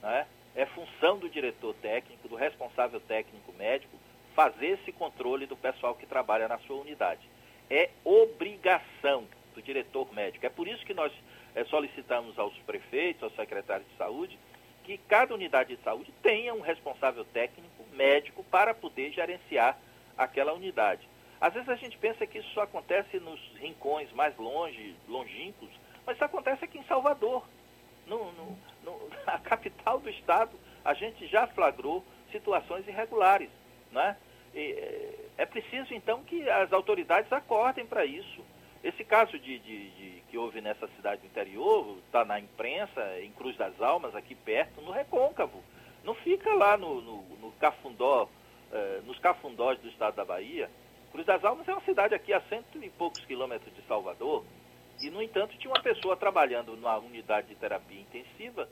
Né? 0.01 0.25
É 0.55 0.65
função 0.67 1.17
do 1.17 1.29
diretor 1.29 1.74
técnico, 1.75 2.27
do 2.27 2.36
responsável 2.36 3.00
técnico 3.01 3.51
médico, 3.53 3.98
fazer 4.36 4.79
esse 4.79 4.91
controle 4.91 5.45
do 5.45 5.55
pessoal 5.55 5.95
que 5.95 6.05
trabalha 6.05 6.48
na 6.48 6.57
sua 6.60 6.77
unidade. 6.77 7.22
É 7.69 7.89
obrigação 8.03 9.27
do 9.53 9.62
diretor 9.62 10.13
médico. 10.13 10.45
É 10.45 10.50
por 10.50 10.67
isso 10.67 10.86
que 10.86 10.93
nós 10.93 11.12
é, 11.55 11.63
solicitamos 11.65 12.38
aos 12.38 12.55
prefeitos, 12.60 13.24
aos 13.24 13.36
secretários 13.36 13.88
de 13.89 13.98
saúde, 13.98 14.38
que 14.84 14.98
cada 14.98 15.34
unidade 15.34 15.75
de 15.75 15.84
saúde 15.84 16.13
tenha 16.22 16.53
um 16.53 16.62
responsável 16.62 17.25
técnico 17.25 17.84
médico 17.93 18.43
para 18.43 18.74
poder 18.74 19.12
gerenciar 19.12 19.77
aquela 20.17 20.53
unidade. 20.53 21.07
Às 21.41 21.53
vezes 21.53 21.69
a 21.69 21.75
gente 21.75 21.98
pensa 21.98 22.25
que 22.25 22.38
isso 22.38 22.50
só 22.53 22.62
acontece 22.62 23.19
nos 23.19 23.39
rincões 23.57 24.12
mais 24.13 24.36
longe, 24.38 24.95
longínquos, 25.07 25.69
mas 26.05 26.15
isso 26.15 26.25
acontece 26.25 26.65
aqui 26.65 26.77
em 26.77 26.86
Salvador. 26.86 27.43
No, 28.05 28.31
no, 28.34 28.57
no, 28.84 29.10
na 29.25 29.39
capital 29.39 30.00
do 30.00 30.10
estado, 30.10 30.57
a 30.84 30.93
gente 30.93 31.25
já 31.27 31.48
flagrou 31.48 32.03
situações 32.31 32.88
irregulares. 32.88 33.50
Né? 33.91 34.15
É, 34.55 35.15
é 35.38 35.45
preciso, 35.45 35.93
então, 35.93 36.24
que 36.24 36.50
as 36.50 36.71
autoridades 36.71 37.31
acordem 37.33 37.85
para 37.85 38.05
isso. 38.05 38.41
Esse 38.83 39.03
caso 39.03 39.38
de, 39.38 39.59
de, 39.59 39.89
de, 39.89 40.24
que 40.29 40.38
houve 40.38 40.62
nessa 40.62 40.88
cidade 40.95 41.21
do 41.21 41.27
interior, 41.27 41.97
está 42.05 42.24
na 42.24 42.39
imprensa, 42.39 43.19
em 43.19 43.31
Cruz 43.31 43.57
das 43.57 43.79
Almas, 43.81 44.15
aqui 44.15 44.35
perto, 44.35 44.81
no 44.81 44.91
Recôncavo. 44.91 45.62
Não 46.03 46.13
fica 46.13 46.53
lá 46.53 46.77
no, 46.77 47.01
no, 47.01 47.21
no 47.41 47.51
Cafundó, 47.53 48.29
eh, 48.71 49.01
nos 49.05 49.17
Cafundós 49.19 49.79
do 49.79 49.89
estado 49.89 50.15
da 50.15 50.24
Bahia. 50.24 50.69
Cruz 51.12 51.25
das 51.25 51.43
Almas 51.43 51.67
é 51.67 51.71
uma 51.71 51.81
cidade 51.81 52.13
aqui 52.13 52.31
a 52.31 52.39
cento 52.41 52.77
e 52.81 52.89
poucos 52.91 53.25
quilômetros 53.25 53.74
de 53.74 53.81
Salvador. 53.88 54.45
E, 55.01 55.09
no 55.09 55.21
entanto, 55.21 55.57
tinha 55.57 55.74
uma 55.74 55.81
pessoa 55.81 56.15
trabalhando 56.15 56.75
numa 56.75 56.97
unidade 56.97 57.47
de 57.47 57.55
terapia 57.55 58.00
intensiva 58.00 58.69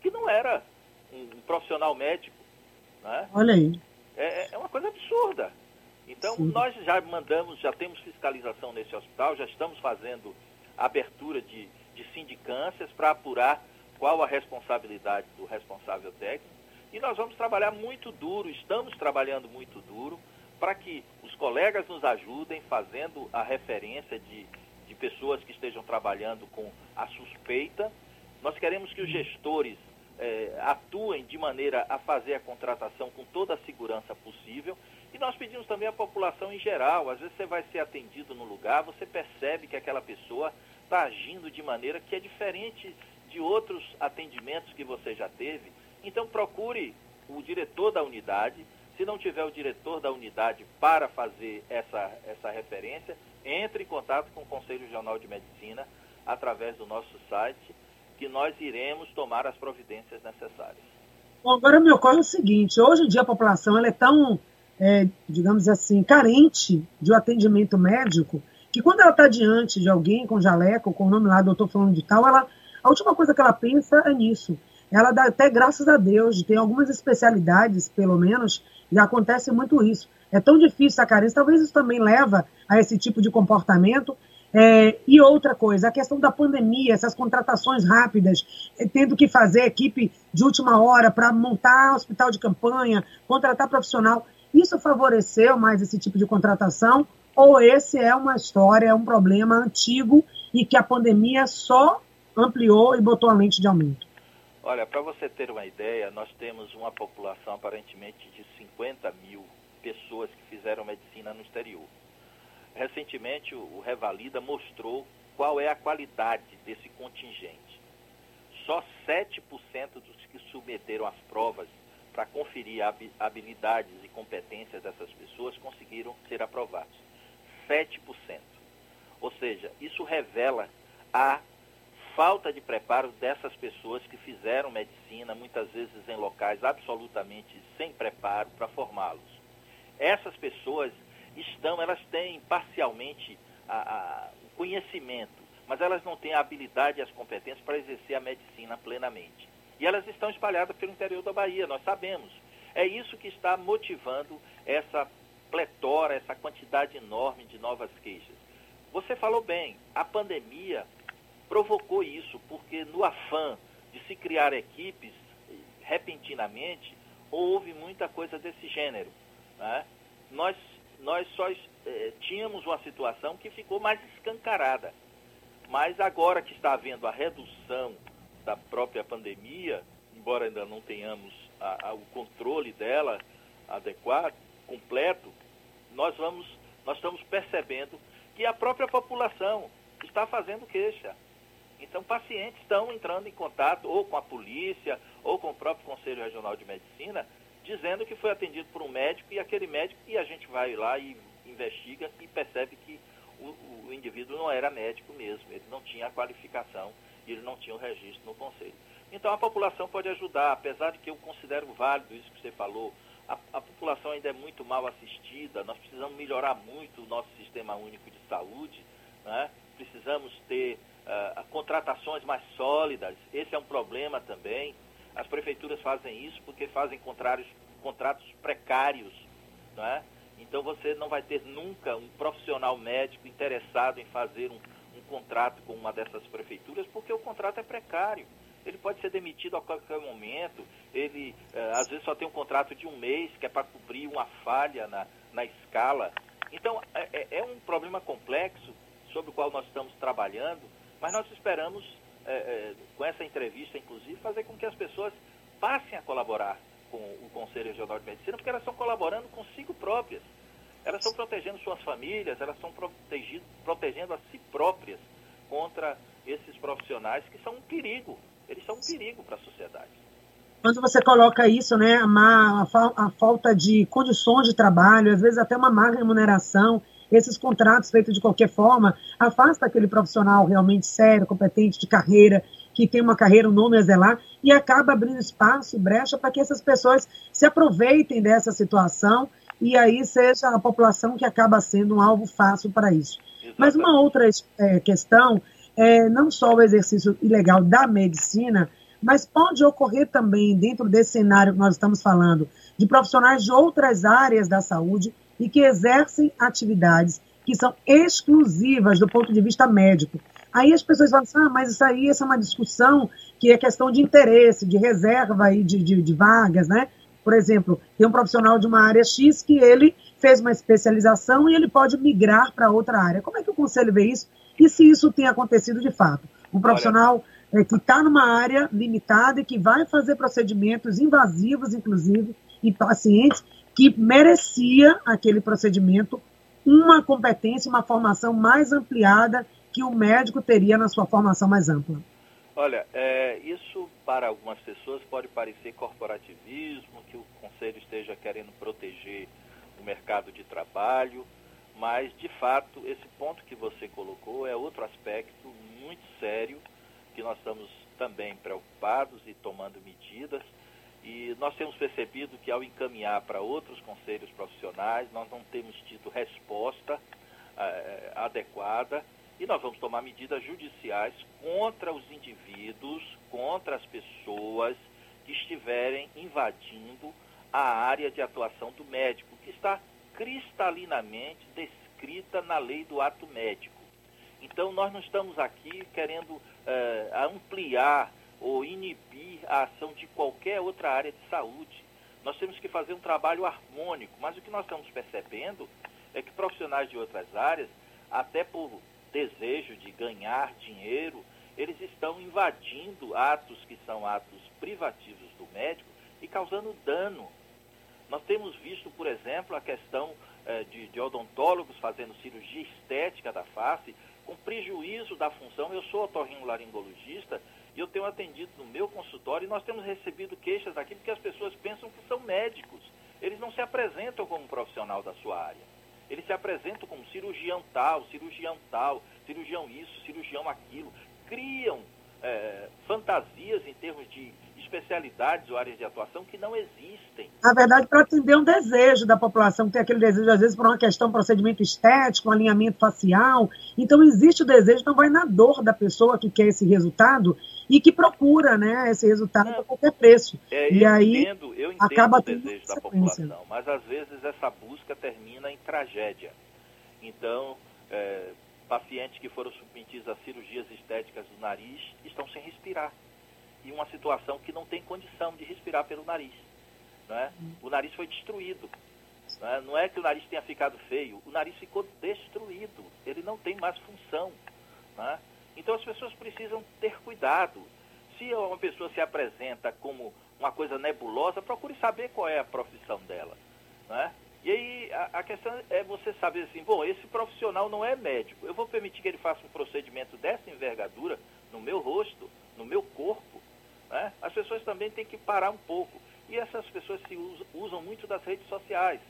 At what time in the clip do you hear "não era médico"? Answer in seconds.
204.36-205.12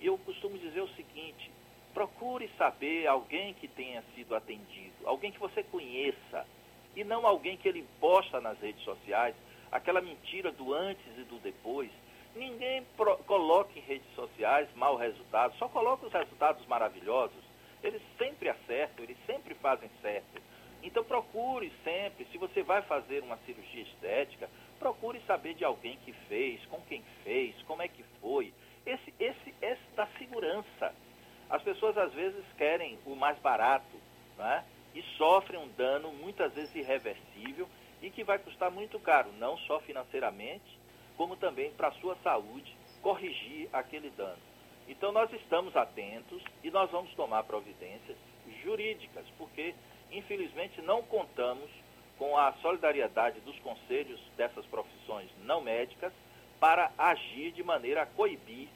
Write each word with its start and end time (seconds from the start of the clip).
E 0.00 0.06
eu 0.06 0.16
costumo 0.18 0.56
dizer 0.58 0.80
o 0.80 0.88
seguinte, 0.90 1.50
procure 1.92 2.48
saber 2.56 3.06
alguém 3.06 3.54
que 3.54 3.68
tenha 3.68 4.02
sido 4.14 4.34
atendido, 4.34 4.94
alguém 5.04 5.32
que 5.32 5.38
você 5.38 5.62
conheça, 5.64 6.46
e 6.94 7.04
não 7.04 7.26
alguém 7.26 7.56
que 7.56 7.68
ele 7.68 7.86
posta 8.00 8.40
nas 8.40 8.58
redes 8.60 8.82
sociais, 8.82 9.34
aquela 9.70 10.00
mentira 10.00 10.52
do 10.52 10.72
antes 10.72 11.06
e 11.18 11.22
do 11.24 11.38
depois. 11.38 11.90
Ninguém 12.34 12.82
pro, 12.96 13.16
coloca 13.18 13.78
em 13.78 13.82
redes 13.82 14.12
sociais 14.14 14.68
mau 14.74 14.96
resultado, 14.96 15.54
só 15.58 15.68
coloca 15.68 16.06
os 16.06 16.12
resultados 16.12 16.64
maravilhosos. 16.66 17.42
Eles 17.82 18.02
sempre 18.16 18.48
acertam, 18.48 19.04
eles 19.04 19.16
sempre 19.26 19.54
fazem 19.54 19.90
certo. 20.00 20.40
Então 20.82 21.04
procure 21.04 21.72
sempre, 21.84 22.26
se 22.26 22.38
você 22.38 22.62
vai 22.62 22.82
fazer 22.82 23.22
uma 23.22 23.36
cirurgia 23.38 23.82
estética, 23.82 24.50
procure 24.78 25.20
saber 25.26 25.54
de 25.54 25.64
alguém 25.64 25.96
que 26.04 26.12
fez, 26.28 26.64
com 26.66 26.80
quem 26.82 27.02
fez, 27.22 27.54
como 27.62 27.82
é 27.82 27.88
que 27.88 28.02
foi. 28.20 28.52
Esse, 28.84 29.14
esse, 29.20 29.54
esse 29.62 29.82
da 29.94 30.06
segurança. 30.18 30.92
As 31.48 31.62
pessoas 31.62 31.96
às 31.96 32.12
vezes 32.12 32.44
querem 32.58 32.98
o 33.06 33.14
mais 33.14 33.38
barato, 33.38 33.96
né? 34.36 34.64
E 34.94 35.02
sofrem 35.16 35.60
um 35.60 35.68
dano 35.68 36.12
muitas 36.12 36.52
vezes 36.52 36.74
irreversível 36.74 37.68
e 38.02 38.10
que 38.10 38.24
vai 38.24 38.38
custar 38.38 38.70
muito 38.70 38.98
caro, 38.98 39.30
não 39.38 39.56
só 39.58 39.78
financeiramente, 39.80 40.78
como 41.16 41.36
também 41.36 41.70
para 41.72 41.88
a 41.88 41.92
sua 41.92 42.16
saúde, 42.16 42.74
corrigir 43.00 43.68
aquele 43.72 44.10
dano. 44.10 44.40
Então 44.88 45.12
nós 45.12 45.32
estamos 45.32 45.76
atentos 45.76 46.42
e 46.64 46.70
nós 46.70 46.90
vamos 46.90 47.14
tomar 47.14 47.44
providências 47.44 48.16
jurídicas, 48.62 49.24
porque 49.38 49.74
infelizmente 50.12 50.80
não 50.82 51.02
contamos 51.02 51.70
com 52.18 52.36
a 52.36 52.52
solidariedade 52.62 53.40
dos 53.40 53.58
conselhos 53.60 54.20
dessas 54.36 54.64
profissões 54.66 55.28
não 55.44 55.60
médicas 55.60 56.12
para 56.60 56.92
agir 56.96 57.50
de 57.52 57.62
maneira 57.62 58.02
a 58.02 58.06
coibir, 58.06 58.68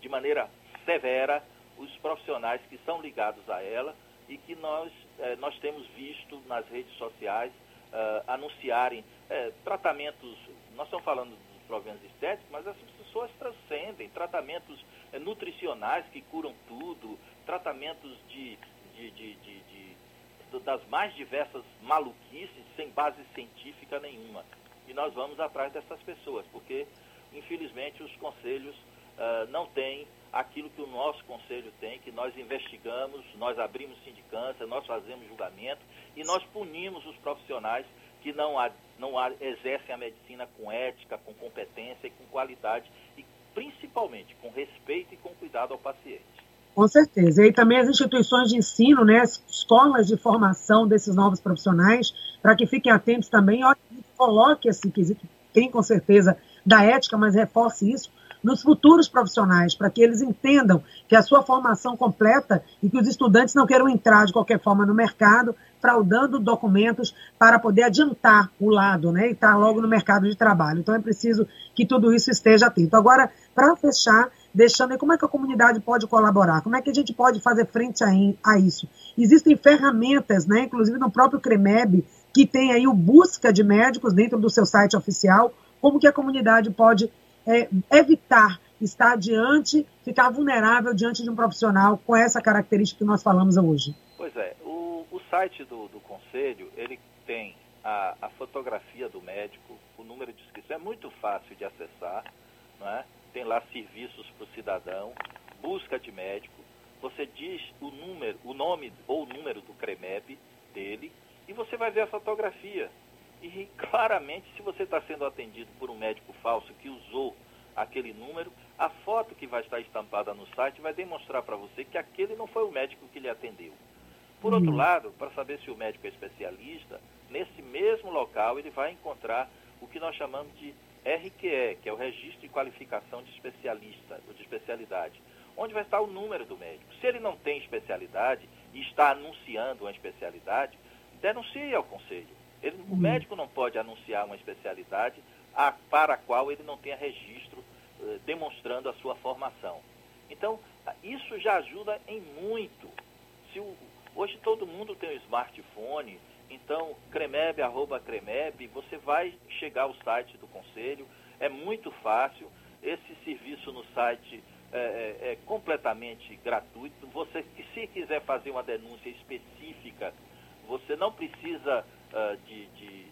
de 0.00 0.08
maneira 0.08 0.50
severa, 0.84 1.42
os 1.78 1.90
profissionais 1.98 2.60
que 2.68 2.78
são 2.84 3.00
ligados 3.00 3.48
a 3.48 3.62
ela 3.62 3.94
e 4.28 4.36
que 4.38 4.54
nós, 4.56 4.90
eh, 5.18 5.36
nós 5.36 5.56
temos 5.58 5.86
visto 5.88 6.40
nas 6.46 6.66
redes 6.68 6.92
sociais 6.96 7.52
eh, 7.92 8.22
anunciarem 8.26 9.04
eh, 9.30 9.52
tratamentos, 9.62 10.36
nós 10.74 10.86
estamos 10.86 11.04
falando 11.04 11.30
dos 11.30 11.62
problemas 11.68 12.02
estéticos, 12.04 12.50
mas 12.50 12.66
as 12.66 12.76
pessoas 12.76 13.30
transcendem 13.38 14.08
tratamentos 14.10 14.84
nutricionais 15.20 16.04
que 16.06 16.20
curam 16.22 16.52
tudo, 16.66 17.18
tratamentos 17.46 18.18
de, 18.28 18.58
de, 18.96 19.10
de, 19.10 19.34
de 19.34 19.73
das 20.60 20.84
mais 20.88 21.14
diversas 21.14 21.64
maluquices 21.82 22.64
sem 22.76 22.90
base 22.90 23.22
científica 23.34 23.98
nenhuma. 24.00 24.44
E 24.86 24.92
nós 24.92 25.12
vamos 25.14 25.38
atrás 25.40 25.72
dessas 25.72 26.00
pessoas, 26.02 26.44
porque, 26.52 26.86
infelizmente, 27.32 28.02
os 28.02 28.14
conselhos 28.16 28.76
uh, 28.76 29.50
não 29.50 29.66
têm 29.66 30.06
aquilo 30.32 30.68
que 30.70 30.82
o 30.82 30.86
nosso 30.86 31.24
conselho 31.24 31.72
tem, 31.80 31.98
que 32.00 32.10
nós 32.10 32.36
investigamos, 32.36 33.24
nós 33.36 33.58
abrimos 33.58 33.96
sindicância, 34.02 34.66
nós 34.66 34.84
fazemos 34.84 35.26
julgamento 35.28 35.80
e 36.16 36.24
nós 36.24 36.42
punimos 36.52 37.06
os 37.06 37.16
profissionais 37.18 37.86
que 38.20 38.32
não, 38.32 38.58
há, 38.58 38.70
não 38.98 39.18
há, 39.18 39.30
exercem 39.40 39.94
a 39.94 39.98
medicina 39.98 40.48
com 40.56 40.72
ética, 40.72 41.18
com 41.18 41.32
competência 41.34 42.08
e 42.08 42.10
com 42.10 42.24
qualidade 42.26 42.90
e 43.16 43.24
principalmente 43.54 44.34
com 44.36 44.50
respeito 44.50 45.14
e 45.14 45.16
com 45.16 45.32
cuidado 45.34 45.72
ao 45.72 45.78
paciente. 45.78 46.43
Com 46.74 46.88
certeza. 46.88 47.46
E 47.46 47.52
também 47.52 47.78
as 47.78 47.88
instituições 47.88 48.48
de 48.48 48.56
ensino, 48.56 49.04
né, 49.04 49.20
as 49.20 49.40
escolas 49.48 50.06
de 50.06 50.16
formação 50.16 50.88
desses 50.88 51.14
novos 51.14 51.40
profissionais, 51.40 52.12
para 52.42 52.56
que 52.56 52.66
fiquem 52.66 52.90
atentos 52.90 53.28
também, 53.28 53.62
coloque 54.16 54.68
esse 54.68 54.90
quesito, 54.90 55.24
tem 55.52 55.70
com 55.70 55.82
certeza 55.82 56.36
da 56.66 56.82
ética, 56.82 57.16
mas 57.16 57.34
reforce 57.34 57.90
isso 57.90 58.10
nos 58.42 58.60
futuros 58.60 59.08
profissionais, 59.08 59.74
para 59.74 59.88
que 59.88 60.02
eles 60.02 60.20
entendam 60.20 60.82
que 61.08 61.16
a 61.16 61.22
sua 61.22 61.42
formação 61.42 61.96
completa 61.96 62.62
e 62.82 62.90
que 62.90 62.98
os 62.98 63.08
estudantes 63.08 63.54
não 63.54 63.66
queiram 63.66 63.88
entrar 63.88 64.26
de 64.26 64.34
qualquer 64.34 64.60
forma 64.60 64.84
no 64.84 64.92
mercado, 64.92 65.56
fraudando 65.80 66.38
documentos 66.38 67.14
para 67.38 67.58
poder 67.58 67.84
adiantar 67.84 68.50
o 68.60 68.68
lado, 68.68 69.10
né, 69.10 69.28
e 69.28 69.32
estar 69.32 69.56
logo 69.56 69.80
no 69.80 69.88
mercado 69.88 70.28
de 70.28 70.36
trabalho. 70.36 70.80
Então 70.80 70.94
é 70.94 70.98
preciso 70.98 71.46
que 71.74 71.86
tudo 71.86 72.12
isso 72.12 72.30
esteja 72.30 72.66
atento. 72.66 72.94
Agora, 72.96 73.30
para 73.54 73.74
fechar, 73.76 74.28
deixando 74.54 74.92
aí 74.92 74.98
como 74.98 75.12
é 75.12 75.18
que 75.18 75.24
a 75.24 75.28
comunidade 75.28 75.80
pode 75.80 76.06
colaborar, 76.06 76.62
como 76.62 76.76
é 76.76 76.82
que 76.82 76.90
a 76.90 76.94
gente 76.94 77.12
pode 77.12 77.40
fazer 77.40 77.66
frente 77.66 78.04
a, 78.04 78.08
a 78.44 78.58
isso. 78.58 78.88
Existem 79.18 79.56
ferramentas, 79.56 80.46
né, 80.46 80.60
inclusive 80.60 80.98
no 80.98 81.10
próprio 81.10 81.40
CREMEB, 81.40 82.04
que 82.32 82.46
tem 82.46 82.72
aí 82.72 82.86
o 82.86 82.94
busca 82.94 83.52
de 83.52 83.64
médicos 83.64 84.12
dentro 84.12 84.38
do 84.38 84.48
seu 84.48 84.64
site 84.64 84.96
oficial, 84.96 85.52
como 85.80 85.98
que 85.98 86.06
a 86.06 86.12
comunidade 86.12 86.70
pode 86.70 87.10
é, 87.46 87.68
evitar 87.90 88.60
estar 88.80 89.16
diante, 89.16 89.86
ficar 90.04 90.30
vulnerável 90.30 90.94
diante 90.94 91.22
de 91.22 91.30
um 91.30 91.36
profissional 91.36 91.98
com 91.98 92.14
essa 92.14 92.40
característica 92.40 92.98
que 92.98 93.04
nós 93.04 93.22
falamos 93.22 93.56
hoje. 93.56 93.94
Pois 94.16 94.36
é, 94.36 94.54
o, 94.62 95.06
o 95.10 95.20
site 95.30 95.64
do, 95.64 95.88
do 95.88 96.00
Conselho, 96.00 96.70
ele 96.76 96.98
tem 97.26 97.56
a, 97.82 98.14
a, 98.20 98.28
fotografia 98.30 99.08
do 99.08 99.20
médico, 99.20 99.76
o 99.98 100.04
número 100.04 100.32
de 100.32 100.42
inscrição, 100.42 100.76
é 100.76 100.78
muito 100.78 101.10
fácil 101.20 101.54
de 101.56 101.64
acessar, 101.64 102.24
não 102.80 102.88
é? 102.88 103.04
Tem 103.34 103.44
lá 103.44 103.60
serviços 103.72 104.26
para 104.38 104.44
o 104.44 104.54
cidadão, 104.54 105.12
busca 105.60 105.98
de 105.98 106.12
médico, 106.12 106.54
você 107.02 107.26
diz 107.26 107.60
o 107.80 107.90
número, 107.90 108.38
o 108.44 108.54
nome 108.54 108.92
ou 109.06 109.24
o 109.24 109.26
número 109.26 109.60
do 109.60 109.74
CREMEB 109.74 110.38
dele 110.72 111.12
e 111.46 111.52
você 111.52 111.76
vai 111.76 111.90
ver 111.90 112.02
a 112.02 112.06
fotografia. 112.06 112.90
E 113.42 113.68
claramente, 113.76 114.46
se 114.56 114.62
você 114.62 114.84
está 114.84 115.02
sendo 115.02 115.26
atendido 115.26 115.70
por 115.78 115.90
um 115.90 115.98
médico 115.98 116.32
falso 116.34 116.72
que 116.74 116.88
usou 116.88 117.36
aquele 117.76 118.14
número, 118.14 118.50
a 118.78 118.88
foto 118.88 119.34
que 119.34 119.46
vai 119.46 119.60
estar 119.60 119.80
estampada 119.80 120.32
no 120.32 120.46
site 120.54 120.80
vai 120.80 120.94
demonstrar 120.94 121.42
para 121.42 121.56
você 121.56 121.84
que 121.84 121.98
aquele 121.98 122.36
não 122.36 122.46
foi 122.46 122.64
o 122.64 122.70
médico 122.70 123.06
que 123.08 123.20
lhe 123.20 123.28
atendeu. 123.28 123.72
Por 124.40 124.54
outro 124.54 124.70
uhum. 124.70 124.76
lado, 124.76 125.10
para 125.18 125.30
saber 125.32 125.58
se 125.60 125.70
o 125.70 125.76
médico 125.76 126.06
é 126.06 126.10
especialista, 126.10 127.00
nesse 127.30 127.60
mesmo 127.60 128.10
local 128.10 128.58
ele 128.58 128.70
vai 128.70 128.92
encontrar 128.92 129.50
o 129.80 129.86
que 129.88 129.98
nós 129.98 130.14
chamamos 130.14 130.56
de 130.58 130.72
RQE, 131.04 131.78
que 131.82 131.88
é 131.88 131.92
o 131.92 131.96
Registro 131.96 132.40
de 132.40 132.48
Qualificação 132.48 133.22
de 133.22 133.30
Especialista, 133.30 134.20
ou 134.26 134.34
de 134.34 134.42
Especialidade, 134.42 135.20
onde 135.56 135.74
vai 135.74 135.82
estar 135.82 136.00
o 136.00 136.06
número 136.06 136.44
do 136.44 136.56
médico. 136.56 136.92
Se 137.00 137.06
ele 137.06 137.20
não 137.20 137.36
tem 137.36 137.58
especialidade 137.58 138.48
e 138.72 138.80
está 138.82 139.10
anunciando 139.10 139.84
uma 139.84 139.90
especialidade, 139.90 140.78
denuncie 141.20 141.74
ao 141.74 141.84
conselho. 141.84 142.28
Ele, 142.62 142.76
o 142.88 142.92
uhum. 142.92 142.96
médico 142.96 143.36
não 143.36 143.46
pode 143.46 143.78
anunciar 143.78 144.24
uma 144.24 144.36
especialidade 144.36 145.22
a, 145.54 145.72
para 145.72 146.14
a 146.14 146.16
qual 146.16 146.50
ele 146.50 146.62
não 146.62 146.78
tenha 146.78 146.96
registro 146.96 147.62
eh, 148.00 148.18
demonstrando 148.24 148.88
a 148.88 148.94
sua 148.94 149.14
formação. 149.16 149.80
Então, 150.30 150.58
isso 151.02 151.38
já 151.38 151.56
ajuda 151.56 152.00
em 152.08 152.20
muito. 152.20 152.88
Se 153.52 153.60
o, 153.60 153.76
hoje 154.16 154.38
todo 154.42 154.66
mundo 154.66 154.94
tem 154.96 155.10
um 155.10 155.20
smartphone, 155.22 156.18
então, 156.50 156.94
cremeb, 157.10 157.60
arroba 157.60 158.00
cremeb, 158.00 158.66
você 158.68 158.96
vai 158.98 159.34
chegar 159.58 159.82
ao 159.82 159.94
site 159.96 160.36
do 160.38 160.46
Conselho, 160.46 161.06
é 161.40 161.48
muito 161.48 161.90
fácil. 162.02 162.50
Esse 162.82 163.14
serviço 163.24 163.72
no 163.72 163.84
site 163.94 164.42
é, 164.72 164.78
é, 164.78 165.32
é 165.32 165.38
completamente 165.46 166.36
gratuito. 166.44 167.06
Você, 167.08 167.44
se 167.72 167.86
quiser 167.88 168.20
fazer 168.22 168.50
uma 168.50 168.62
denúncia 168.62 169.08
específica, 169.08 170.12
você 170.66 170.96
não 170.96 171.12
precisa 171.12 171.84
uh, 172.12 172.36
de, 172.46 172.66
de, 172.66 173.06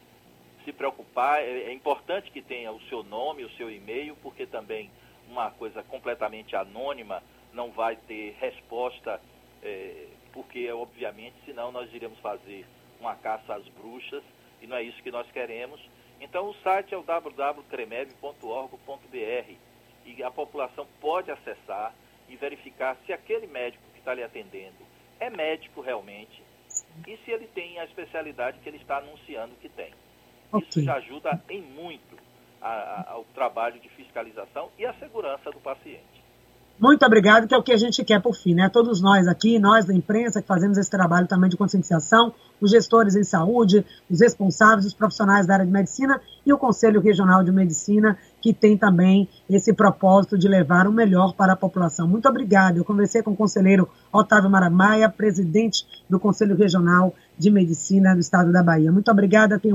se 0.64 0.73
preocupar. 0.73 1.40
É, 1.40 1.64
é 1.64 1.73
importante 1.73 2.31
que 2.31 2.42
tenha 2.42 2.73
o 2.73 2.81
seu 2.83 3.03
nome, 3.03 3.45
o 3.45 3.51
seu 3.51 3.71
e-mail, 3.71 4.16
porque 4.23 4.47
também 4.47 4.90
uma 5.29 5.51
coisa 5.51 5.83
completamente 5.83 6.55
anônima 6.55 7.23
não 7.53 7.71
vai 7.71 7.97
ter 7.97 8.37
resposta, 8.40 9.21
é, 9.62 10.07
porque, 10.33 10.71
obviamente, 10.71 11.37
senão 11.45 11.71
nós 11.71 11.92
iremos 11.92 12.18
fazer 12.21 12.66
uma 13.03 13.17
caça 13.17 13.55
às 13.55 13.67
bruxas, 13.69 14.23
e 14.61 14.67
não 14.67 14.77
é 14.77 14.83
isso 14.83 15.03
que 15.03 15.11
nós 15.11 15.31
queremos. 15.31 15.81
Então 16.21 16.49
o 16.49 16.55
site 16.62 16.95
é 16.95 16.97
o 16.97 17.03
www.cremeb.org.br 17.03 19.55
e 20.05 20.23
a 20.23 20.31
população 20.31 20.87
pode 21.01 21.31
acessar 21.31 21.95
e 22.29 22.37
verificar 22.37 22.97
se 23.05 23.12
aquele 23.12 23.47
médico 23.47 23.83
que 23.93 23.99
está 23.99 24.15
lhe 24.15 24.23
atendendo 24.23 24.87
é 25.19 25.29
médico 25.29 25.81
realmente 25.81 26.43
e 27.07 27.17
se 27.19 27.31
ele 27.31 27.47
tem 27.49 27.79
a 27.79 27.85
especialidade 27.85 28.59
que 28.61 28.69
ele 28.69 28.79
está 28.79 28.99
anunciando 28.99 29.55
que 29.57 29.69
tem. 29.69 29.93
Okay. 30.53 30.69
Isso 30.69 30.83
já 30.83 30.95
ajuda 30.95 31.43
em 31.49 31.61
muito 31.61 32.17
a, 32.61 32.71
a, 32.71 33.11
ao 33.12 33.25
trabalho 33.35 33.81
de 33.81 33.88
fiscalização 33.91 34.71
e 34.79 34.87
a 34.87 34.95
segurança 34.95 35.51
do 35.51 35.61
paciente. 35.61 36.12
Muito 36.83 37.07
obrigado, 37.07 37.47
que 37.47 37.55
é 37.55 37.57
o 37.57 37.62
que 37.62 37.71
a 37.71 37.77
gente 37.77 38.03
quer 38.03 38.21
por 38.21 38.35
fim, 38.35 38.57
né? 38.57 38.68
Todos 38.68 39.01
nós 39.01 39.29
aqui, 39.29 39.57
nós 39.57 39.85
da 39.85 39.95
imprensa, 39.95 40.42
que 40.42 40.49
fazemos 40.49 40.77
esse 40.77 40.90
trabalho 40.90 41.29
também 41.29 41.49
de 41.49 41.57
conscientização, 41.57 42.35
os 42.61 42.73
gestores 42.73 43.14
em 43.14 43.23
saúde, 43.23 43.87
os 44.11 44.18
responsáveis, 44.18 44.85
os 44.85 44.92
profissionais 44.92 45.47
da 45.47 45.55
área 45.55 45.64
de 45.64 45.71
medicina 45.71 46.21
e 46.45 46.53
o 46.53 46.59
Conselho 46.59 47.01
Regional 47.01 47.45
de 47.45 47.53
Medicina, 47.53 48.18
que 48.40 48.53
tem 48.53 48.77
também 48.77 49.29
esse 49.49 49.73
propósito 49.73 50.37
de 50.37 50.49
levar 50.49 50.88
o 50.88 50.92
melhor 50.92 51.35
para 51.35 51.53
a 51.53 51.57
população. 51.57 52.09
Muito 52.09 52.29
obrigado. 52.29 52.79
Eu 52.79 52.85
conversei 52.85 53.23
com 53.23 53.31
o 53.31 53.37
conselheiro 53.37 53.88
Otávio 54.12 54.51
Maramaia, 54.51 55.09
presidente 55.09 55.87
do 56.11 56.18
Conselho 56.18 56.57
Regional 56.57 57.14
de 57.38 57.49
Medicina 57.49 58.12
do 58.12 58.21
Estado 58.21 58.51
da 58.51 58.61
Bahia. 58.61 58.90
Muito 58.90 59.09
obrigada. 59.09 59.57